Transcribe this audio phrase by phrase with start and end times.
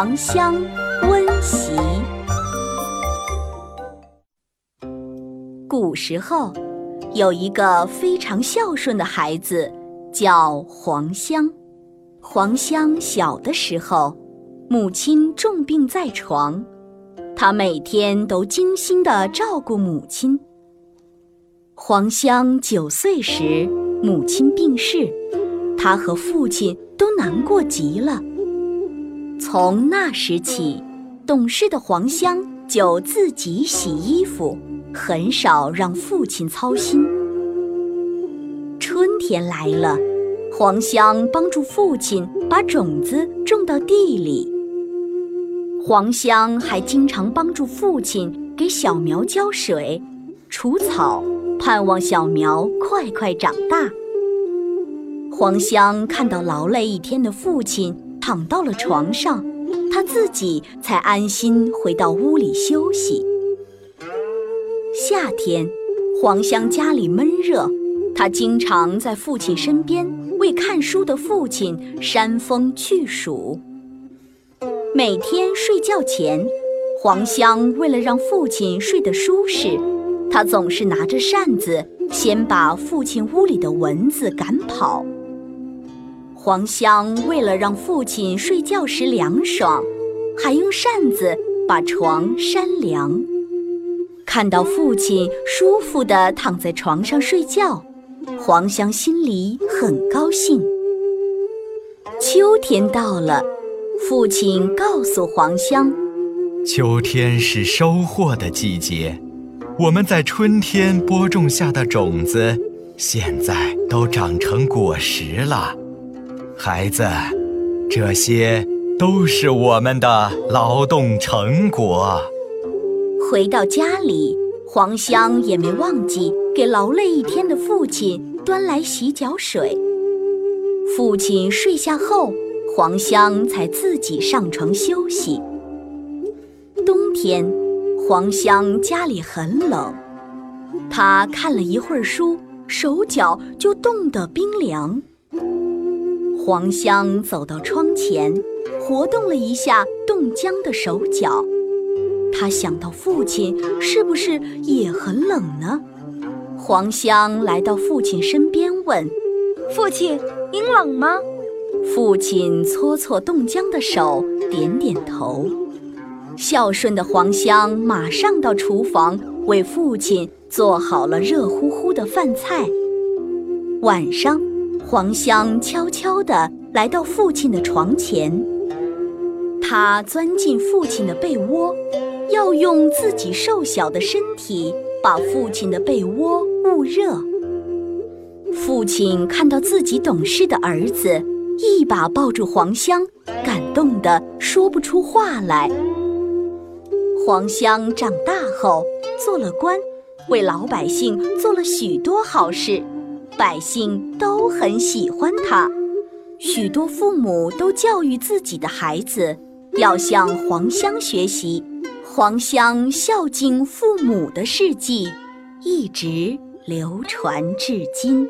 [0.00, 0.54] 黄香
[1.10, 1.72] 温席。
[5.68, 6.52] 古时候，
[7.14, 9.68] 有一个非常孝顺的孩子，
[10.12, 11.52] 叫黄香。
[12.20, 14.16] 黄香小的时候，
[14.70, 16.64] 母亲重病在床，
[17.34, 20.38] 他每天都精心地照顾母亲。
[21.74, 23.66] 黄香九岁时，
[24.00, 25.12] 母亲病逝，
[25.76, 28.22] 他和父亲都难过极了。
[29.40, 30.82] 从那时起，
[31.24, 34.58] 懂事的黄香就自己洗衣服，
[34.92, 37.06] 很少让父亲操心。
[38.80, 39.96] 春天来了，
[40.52, 44.52] 黄香帮助父亲把种子种到地里。
[45.86, 50.02] 黄香还经常帮助父亲给小苗浇水、
[50.48, 51.22] 除草，
[51.60, 53.88] 盼望小苗快快长大。
[55.30, 57.94] 黄香看到劳累一天的父亲。
[58.28, 59.42] 躺到了床上，
[59.90, 63.24] 他自己才安心回到屋里休息。
[64.92, 65.66] 夏天，
[66.20, 67.66] 黄香家里闷热，
[68.14, 70.06] 他经常在父亲身边
[70.38, 73.58] 为看书的父亲扇风去暑。
[74.94, 76.46] 每天睡觉前，
[77.02, 79.80] 黄香为了让父亲睡得舒适，
[80.30, 85.02] 他总是拿着扇子先把父亲屋里的蚊子赶跑。
[86.48, 89.84] 黄香为了让父亲睡觉时凉爽，
[90.42, 91.36] 还用扇子
[91.68, 93.22] 把床扇凉。
[94.24, 97.84] 看到父亲舒服地躺在床上睡觉，
[98.38, 100.58] 黄香心里很高兴。
[102.18, 103.44] 秋天到了，
[104.08, 105.92] 父亲告诉黄香
[106.64, 109.20] ：“秋天是收获的季节，
[109.78, 112.58] 我们在春天播种下的种子，
[112.96, 115.76] 现在都长成果实了。”
[116.60, 117.06] 孩子，
[117.88, 118.66] 这些
[118.98, 122.20] 都是我们的劳动成果。
[123.30, 129.78] 回到家里，黄香也没忘记给劳累一天的父亲端来洗脚水。
[130.96, 132.32] 父亲睡下后，
[132.76, 135.40] 黄香才自己上床休息。
[136.84, 137.48] 冬天，
[138.08, 139.94] 黄香家里很冷，
[140.90, 145.00] 他看了一会儿书，手脚就冻得冰凉。
[146.48, 148.32] 黄香走到窗前，
[148.80, 151.44] 活动了一下冻僵的手脚。
[152.32, 155.78] 他想到父亲是不是也很冷呢？
[156.56, 159.06] 黄香来到父亲身边问
[159.76, 160.18] ：“父亲，
[160.50, 161.18] 您冷吗？”
[161.94, 165.46] 父亲搓搓冻僵的手，点点头。
[166.38, 172.66] 孝顺的黄香马上到厨房为父亲做好了热乎乎的饭菜。
[173.82, 174.40] 晚上。
[174.90, 178.32] 黄香悄悄地来到父亲的床前，
[179.60, 181.76] 他钻进父亲的被窝，
[182.30, 187.22] 要用自己瘦小的身体把父亲的被窝捂热。
[188.54, 191.22] 父亲看到自己懂事的儿子，
[191.58, 193.06] 一把抱住黄香，
[193.44, 195.70] 感动得说不出话来。
[197.26, 198.82] 黄香长大后
[199.22, 199.78] 做了官，
[200.30, 202.82] 为老百姓做了许多好事。
[203.38, 205.70] 百姓都很喜欢他，
[206.40, 209.38] 许多父母都教育自己的孩子
[209.74, 211.62] 要向黄香学习，
[212.04, 215.08] 黄香孝敬父母的事迹
[215.62, 218.28] 一直流传至今。